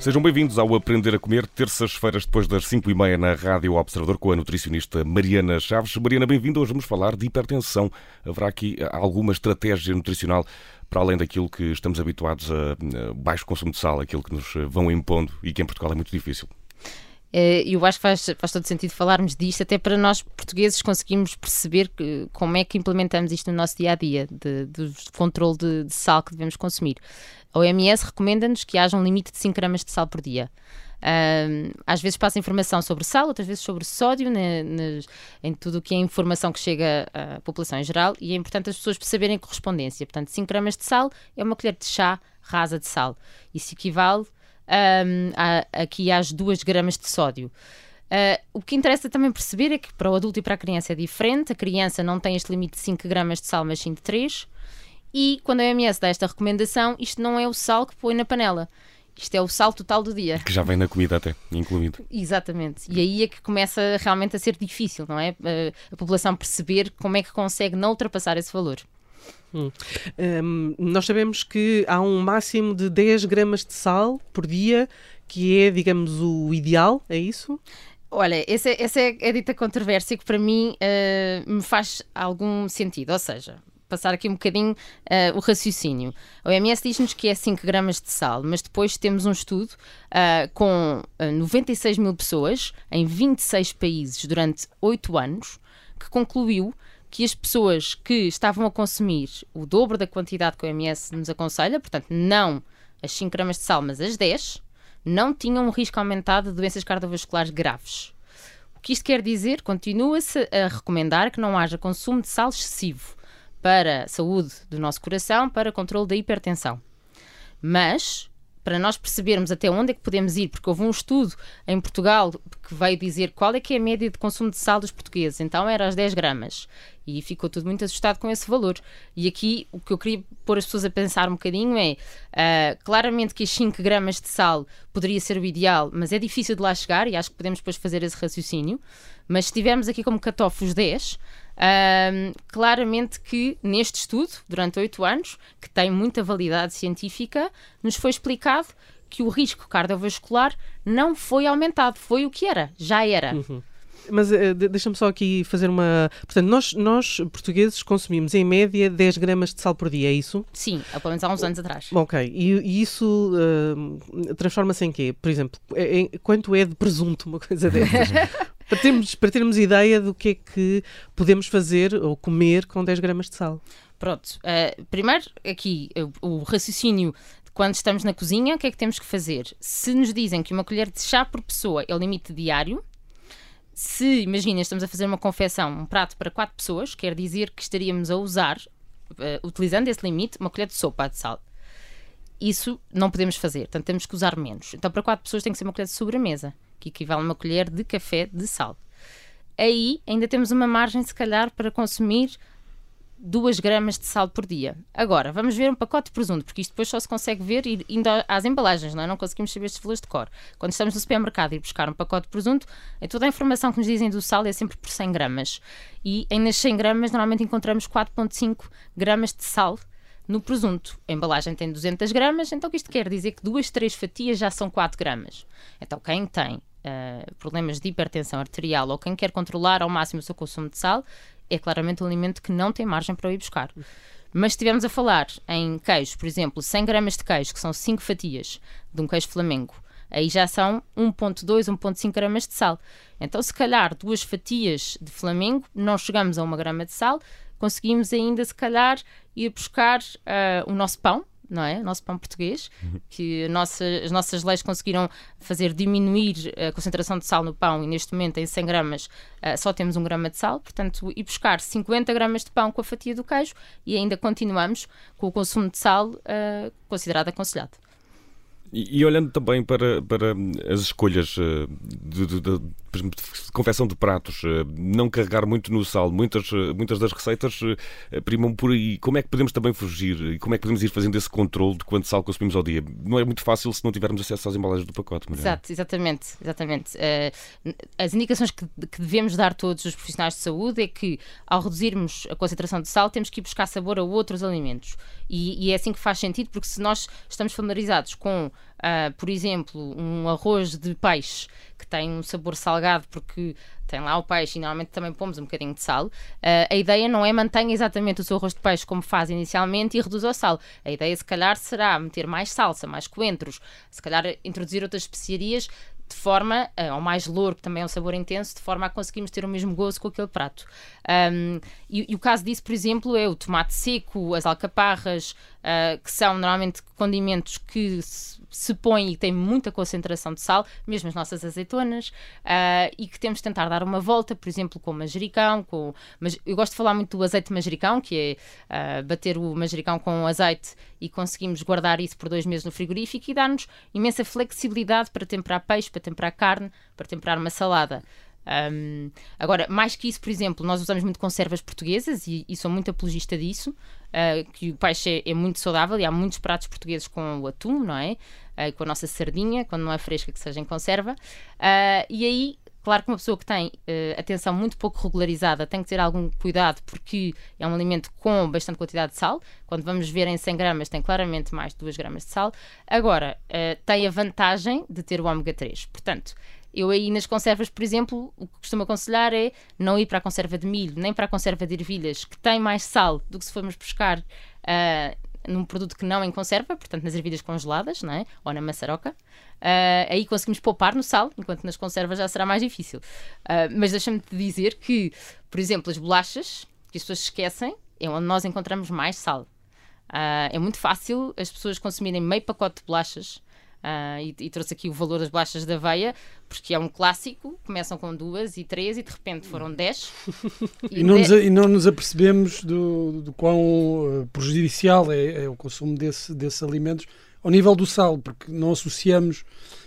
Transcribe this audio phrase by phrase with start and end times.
[0.00, 4.16] Sejam bem-vindos ao Aprender a Comer, terças-feiras depois das 5 e meia na Rádio Observador
[4.16, 5.96] com a nutricionista Mariana Chaves.
[5.96, 6.60] Mariana, bem-vinda.
[6.60, 7.90] Hoje vamos falar de hipertensão.
[8.24, 10.46] Haverá aqui alguma estratégia nutricional
[10.88, 12.76] para além daquilo que estamos habituados a
[13.12, 16.12] baixo consumo de sal, aquilo que nos vão impondo e que em Portugal é muito
[16.12, 16.48] difícil?
[17.32, 21.34] Eh, eu acho que faz, faz todo sentido falarmos disto, até para nós portugueses conseguirmos
[21.34, 25.84] perceber que, como é que implementamos isto no nosso dia a dia, de controle de,
[25.84, 26.96] de, sal que devemos consumir.
[27.52, 30.50] A OMS recomenda-nos que haja um limite de 5 gramas de sal por dia.
[31.00, 35.00] Um, às vezes passa informação sobre sal, outras vezes sobre sódio, ne, ne,
[35.42, 38.70] em tudo o que é informação que chega à população em geral, e é importante
[38.70, 40.04] as pessoas a correspondência.
[40.06, 43.16] Portanto, 5 gramas de sal é uma colher de chá rasa de sal.
[43.54, 44.24] Isso equivale
[44.68, 45.32] um,
[45.72, 47.50] aqui às 2 gramas de sódio.
[48.08, 50.92] Uh, o que interessa também perceber é que para o adulto e para a criança
[50.92, 51.52] é diferente.
[51.52, 54.48] A criança não tem este limite de 5 gramas de sal, mas sim de 3.
[55.12, 58.24] E quando a OMS dá esta recomendação, isto não é o sal que põe na
[58.24, 58.68] panela.
[59.16, 60.38] Isto é o sal total do dia.
[60.38, 62.06] Que já vem na comida até, incluído.
[62.08, 62.84] Exatamente.
[62.88, 65.34] E aí é que começa realmente a ser difícil, não é?
[65.90, 68.78] A população perceber como é que consegue não ultrapassar esse valor.
[69.52, 69.70] Hum.
[70.18, 74.88] Um, nós sabemos que há um máximo de 10 gramas de sal por dia,
[75.26, 77.58] que é, digamos, o ideal, é isso?
[78.10, 83.12] Olha, essa, essa é a dita controvérsia que para mim uh, me faz algum sentido.
[83.12, 86.14] Ou seja, passar aqui um bocadinho uh, o raciocínio.
[86.44, 90.48] A OMS diz-nos que é 5 gramas de sal, mas depois temos um estudo uh,
[90.52, 95.58] com uh, 96 mil pessoas em 26 países durante 8 anos
[95.98, 96.72] que concluiu
[97.10, 101.28] que as pessoas que estavam a consumir o dobro da quantidade que a OMS nos
[101.28, 102.62] aconselha, portanto, não
[103.02, 104.62] as 5 gramas de sal, mas as 10,
[105.04, 108.12] não tinham um risco aumentado de doenças cardiovasculares graves.
[108.76, 109.62] O que isto quer dizer?
[109.62, 113.16] Continua-se a recomendar que não haja consumo de sal excessivo
[113.60, 116.80] para a saúde do nosso coração, para controle da hipertensão.
[117.60, 118.27] Mas,
[118.68, 121.34] para nós percebermos até onde é que podemos ir, porque houve um estudo
[121.66, 124.78] em Portugal que veio dizer qual é que é a média de consumo de sal
[124.78, 126.68] dos portugueses, então era às 10 gramas.
[127.06, 128.78] E ficou tudo muito assustado com esse valor.
[129.16, 132.84] E aqui o que eu queria pôr as pessoas a pensar um bocadinho é: uh,
[132.84, 136.60] claramente que as 5 gramas de sal poderia ser o ideal, mas é difícil de
[136.60, 138.78] lá chegar e acho que podemos depois fazer esse raciocínio.
[139.28, 141.18] Mas se tivermos aqui como cutoff os 10,
[141.58, 147.50] um, claramente que neste estudo, durante oito anos, que tem muita validade científica,
[147.82, 148.68] nos foi explicado
[149.10, 153.34] que o risco cardiovascular não foi aumentado, foi o que era, já era.
[153.34, 153.62] Uhum.
[154.10, 156.10] Mas uh, deixa-me só aqui fazer uma.
[156.24, 160.46] Portanto, nós, nós, portugueses, consumimos em média 10 gramas de sal por dia, é isso?
[160.52, 161.90] Sim, há pelo menos há uns anos atrás.
[161.92, 165.14] Ok, e, e isso uh, transforma-se em quê?
[165.20, 168.08] Por exemplo, em, quanto é de presunto, uma coisa dessas?
[168.68, 170.84] para, termos, para termos ideia do que é que
[171.16, 173.60] podemos fazer ou comer com 10 gramas de sal.
[173.98, 175.90] Pronto, uh, primeiro aqui
[176.22, 177.14] o, o raciocínio
[177.52, 179.52] quando estamos na cozinha, o que é que temos que fazer?
[179.58, 182.84] Se nos dizem que uma colher de chá por pessoa é o limite diário,
[183.74, 187.60] se, imagina, estamos a fazer uma confecção, um prato para quatro pessoas, quer dizer que
[187.60, 188.58] estaríamos a usar,
[189.10, 191.42] uh, utilizando esse limite, uma colher de sopa de sal.
[192.40, 194.74] Isso não podemos fazer, portanto temos que usar menos.
[194.74, 197.34] Então, para quatro pessoas tem que ser uma colher de sobremesa que equivale a uma
[197.34, 198.76] colher de café de sal.
[199.56, 202.30] Aí ainda temos uma margem, se calhar, para consumir
[203.18, 204.76] 2 gramas de sal por dia.
[204.94, 208.08] Agora, vamos ver um pacote de presunto, porque isto depois só se consegue ver indo
[208.28, 209.06] às embalagens, não é?
[209.08, 210.30] Não conseguimos saber estes valores de cor.
[210.56, 212.66] Quando estamos no supermercado e buscar um pacote de presunto,
[213.00, 215.60] é toda a informação que nos dizem do sal é sempre por 100 gramas.
[216.04, 219.76] E nas 100 gramas, normalmente encontramos 4,5 gramas de sal
[220.28, 221.00] no presunto.
[221.08, 224.38] A embalagem tem 200 gramas, então o que isto quer dizer que duas, três fatias
[224.38, 225.44] já são 4 gramas.
[225.80, 230.22] Então quem tem uh, problemas de hipertensão arterial ou quem quer controlar ao máximo o
[230.22, 231.04] seu consumo de sal,
[231.50, 233.70] é claramente um alimento que não tem margem para o ir buscar.
[234.32, 237.72] Mas se estivermos a falar em queijo, por exemplo, 100 gramas de queijo, que são
[237.72, 238.60] 5 fatias
[238.92, 239.74] de um queijo flamengo,
[240.10, 242.78] aí já são 1.2, 1.5 gramas de sal.
[243.18, 247.20] Então, se calhar, duas fatias de flamengo, não chegamos a uma grama de sal,
[247.58, 248.98] conseguimos ainda, se calhar,
[249.34, 251.78] ir buscar uh, o nosso pão, não é?
[251.78, 253.00] O nosso pão português, uhum.
[253.08, 255.08] que nossa, as nossas leis conseguiram
[255.40, 259.56] fazer diminuir a concentração de sal no pão e neste momento em 100 gramas uh,
[259.56, 262.84] só temos um grama de sal, portanto, ir buscar 50 gramas de pão com a
[262.84, 263.54] fatia do queijo
[263.86, 264.86] e ainda continuamos
[265.16, 267.72] com o consumo de sal uh, considerado aconselhado.
[268.70, 270.34] E, e, olhando também para, para
[270.70, 272.60] as escolhas de, de, de, de,
[273.52, 277.60] confecção de pratos, eh, não carregar muito no sal, muitas, eh, muitas das receitas
[278.24, 278.98] primam por aí.
[278.98, 281.78] Como é que podemos também fugir e como é que podemos ir fazendo esse controle
[281.78, 282.82] de quanto sal consumimos ao dia?
[283.04, 285.28] Não é muito fácil se não tivermos acesso às embalagens do pacote.
[285.28, 285.48] Mariana.
[285.48, 286.26] Exato, exatamente.
[286.40, 286.98] exatamente.
[287.96, 292.26] as indicações que, que devemos dar todos os profissionais de saúde é que, ao reduzirmos
[292.30, 294.96] a concentração de sal, temos que ir buscar sabor a outros alimentos.
[295.28, 299.28] E, e é assim que faz sentido, porque se nós estamos familiarizados com uh, por
[299.28, 303.54] exemplo, um arroz de peixe que tem um sabor salgado porque
[303.86, 306.10] tem lá o peixe e normalmente também pomos um bocadinho de sal, uh,
[306.70, 310.00] a ideia não é mantenha exatamente o seu arroz de peixe como faz inicialmente e
[310.00, 310.60] reduz o sal.
[310.84, 313.60] A ideia, se calhar, será meter mais salsa, mais coentros,
[313.90, 315.68] se calhar introduzir outras especiarias
[316.08, 318.90] de forma, uh, ou mais louro, que também é um sabor intenso, de forma a
[318.90, 320.64] conseguirmos ter o mesmo gozo com aquele prato.
[321.08, 325.98] Um, e, e, o caso disso, por exemplo, é o tomate seco, as alcaparras, uh,
[326.02, 331.08] que são normalmente condimentos que se, se põem e têm muita concentração de sal, mesmo
[331.08, 334.92] as nossas azeitonas, uh, e que temos de tentar dar uma volta, por exemplo, com
[334.92, 338.36] manjericão, com, mas eu gosto de falar muito do azeite manjericão, que
[338.68, 343.30] é bater o manjericão com azeite e conseguimos guardar isso por dois meses no frigorífico
[343.30, 348.02] e dar-nos imensa flexibilidade para temperar peixe, para temperar carne, para temperar uma salada.
[348.48, 352.70] Um, agora, mais que isso, por exemplo, nós usamos muito conservas portuguesas e, e sou
[352.70, 356.66] muito apologista disso, uh, que o peixe é, é, muito saudável e há muitos pratos
[356.66, 358.16] portugueses com o atum, não é?
[358.56, 361.12] Uh, com a nossa sardinha, quando não é fresca, que seja em conserva.
[361.12, 363.70] Uh, e aí Claro que uma pessoa que tem
[364.16, 368.78] atenção muito pouco regularizada tem que ter algum cuidado porque é um alimento com bastante
[368.78, 369.42] quantidade de sal.
[369.66, 372.50] Quando vamos ver em 100 gramas tem claramente mais de 2 gramas de sal.
[372.86, 373.36] Agora,
[373.84, 375.84] tem a vantagem de ter o ômega 3.
[375.86, 376.34] Portanto,
[376.72, 380.20] eu aí nas conservas, por exemplo, o que costumo aconselhar é não ir para a
[380.20, 383.44] conserva de milho, nem para a conserva de ervilhas, que tem mais sal do que
[383.44, 388.12] se formos buscar uh, num produto que não em conserva, portanto nas ervilhas congeladas, não
[388.12, 388.26] é?
[388.44, 389.10] ou na maçaroca.
[389.10, 393.00] Uh, aí conseguimos poupar no sal, enquanto nas conservas já será mais difícil.
[393.40, 395.12] Uh, mas deixa-me te dizer que,
[395.50, 399.42] por exemplo, as bolachas, que as pessoas esquecem, é onde nós encontramos mais sal.
[400.10, 403.42] Uh, é muito fácil as pessoas consumirem meio pacote de bolachas
[403.78, 406.12] Uh, e, e, trouxe aqui o valor das bolachas da aveia,
[406.48, 410.10] porque é um clássico, começam com duas e três e de repente foram dez.
[410.90, 413.60] e, não, nos, e não nos apercebemos do, do quão
[414.22, 417.06] uh, prejudicial é, é, o consumo desse, desses alimentos
[417.42, 419.44] ao nível do sal, porque não associamos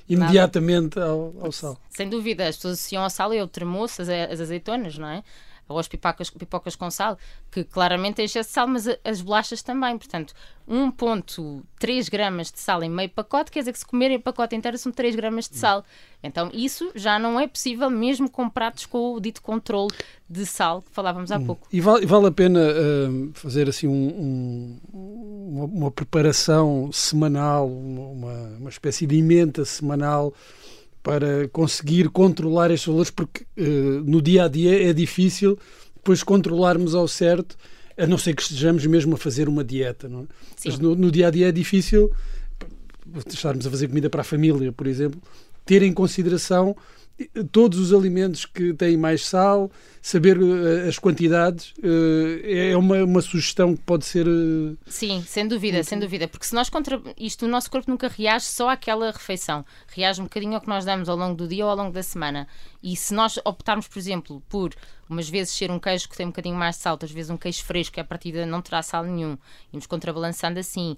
[0.07, 1.77] imediatamente ao, ao, sal.
[1.89, 5.21] Sem dúvida, as pessoas associam ao sal e ao tremoço, as, as azeitonas, não é?
[5.67, 7.17] Ou as pipocas, pipocas com sal,
[7.49, 9.97] que claramente é excesso de sal, mas as bolachas também.
[9.97, 10.33] Portanto,
[10.69, 14.77] 1,3 gramas de sal em meio pacote, quer dizer que se comerem o pacote inteiro
[14.77, 15.83] são 3 gramas de sal.
[16.23, 19.89] Então, isso já não é possível mesmo com pratos com o dito controle
[20.29, 21.45] de sal que falávamos há hum.
[21.45, 21.67] pouco.
[21.71, 28.33] E vale, vale a pena uh, fazer assim um, um, uma, uma, preparação semanal, uma,
[28.59, 30.33] uma espécie de emenda semanal
[31.03, 35.57] para conseguir controlar estes valores, porque uh, no dia a dia é difícil
[35.95, 37.55] depois controlarmos ao certo,
[37.97, 40.09] a não ser que estejamos mesmo a fazer uma dieta.
[40.09, 40.23] Não é?
[40.65, 42.11] Mas no, no, dia a dia é difícil
[43.27, 45.21] estarmos a fazer comida para a família, por exemplo,
[45.65, 46.75] ter em consideração
[47.51, 49.71] todos os alimentos que têm mais sal,
[50.01, 54.27] saber uh, as quantidades, uh, é uma, uma sugestão que pode ser.
[54.27, 55.87] Uh, Sim, sem dúvida, muito...
[55.87, 56.27] sem dúvida.
[56.27, 57.01] Porque se nós contra...
[57.17, 60.85] isto, o nosso corpo nunca reage só àquela refeição, reage um bocadinho ao que nós
[60.85, 62.47] damos ao longo do dia ou ao longo da semana.
[62.81, 64.73] E se nós optarmos, por exemplo, por
[65.07, 67.37] umas vezes ser um queijo que tem um bocadinho mais de sal, outras vezes um
[67.37, 69.37] queijo fresco que a partida não terá sal nenhum,
[69.71, 70.95] e nos contrabalançando assim,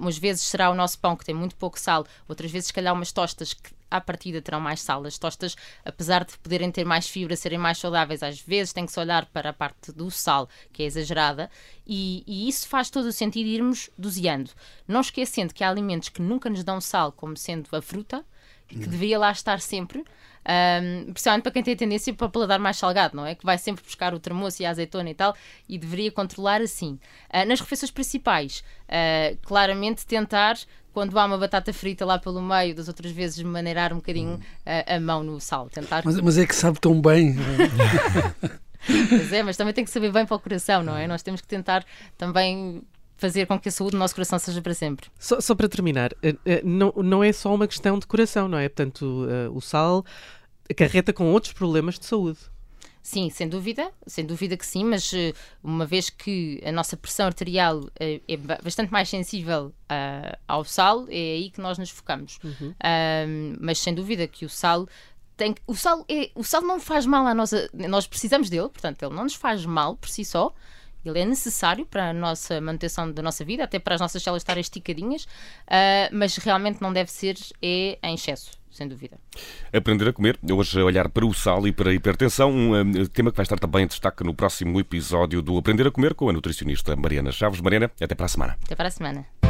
[0.00, 2.94] umas vezes será o nosso pão que tem muito pouco sal, outras vezes, se calhar,
[2.94, 5.04] umas tostas que à partida terão mais sal.
[5.04, 8.92] As tostas, apesar de poderem ter mais fibra, serem mais saudáveis, às vezes tem que
[8.92, 11.50] se olhar para a parte do sal, que é exagerada,
[11.86, 14.50] e, e isso faz todo o sentido irmos doseando.
[14.86, 18.24] Não esquecendo que há alimentos que nunca nos dão sal, como sendo a fruta,
[18.74, 18.90] que hum.
[18.90, 23.26] deveria lá estar sempre, um, principalmente para quem tem tendência para paladar mais salgado, não
[23.26, 23.34] é?
[23.34, 25.34] Que vai sempre buscar o tremoço e a azeitona e tal,
[25.68, 26.98] e deveria controlar assim.
[27.32, 30.56] Uh, nas refeições principais, uh, claramente tentar
[30.92, 34.40] quando há uma batata frita lá pelo meio, das outras vezes maneirar um bocadinho hum.
[34.66, 35.68] a, a, mão no sal.
[35.68, 36.02] Tentar...
[36.04, 37.36] Mas, mas é que sabe tão bem.
[39.08, 41.06] pois é, mas também tem que saber bem para o coração, não é?
[41.06, 41.84] Nós temos que tentar
[42.18, 42.82] também
[43.20, 45.08] fazer com que a saúde do nosso coração seja para sempre.
[45.18, 48.58] Só, só para terminar, eh, eh, não, não é só uma questão de coração, não
[48.58, 48.68] é?
[48.68, 50.04] Portanto, uh, o sal
[50.68, 52.38] acarreta com outros problemas de saúde.
[53.02, 55.10] Sim, sem dúvida, sem dúvida que sim, mas
[55.64, 61.06] uma vez que a nossa pressão arterial é, é bastante mais sensível uh, ao sal,
[61.08, 62.38] é aí que nós nos focamos.
[62.44, 62.70] Uhum.
[62.70, 64.86] Uh, mas sem dúvida que o sal
[65.40, 69.02] tem o sal é, o sal não faz mal à nossa, nós precisamos dele, portanto
[69.02, 70.54] ele não nos faz mal por si só,
[71.04, 74.42] ele é necessário para a nossa manutenção da nossa vida, até para as nossas células
[74.42, 79.18] estarem esticadinhas, uh, mas realmente não deve ser é, em excesso sem dúvida.
[79.72, 83.30] Aprender a comer, hoje a olhar para o sal e para a hipertensão, um tema
[83.30, 86.32] que vai estar também em destaque no próximo episódio do Aprender a Comer com a
[86.32, 87.60] nutricionista Mariana Chaves.
[87.60, 88.56] Mariana, até para a semana.
[88.64, 89.49] Até para a semana.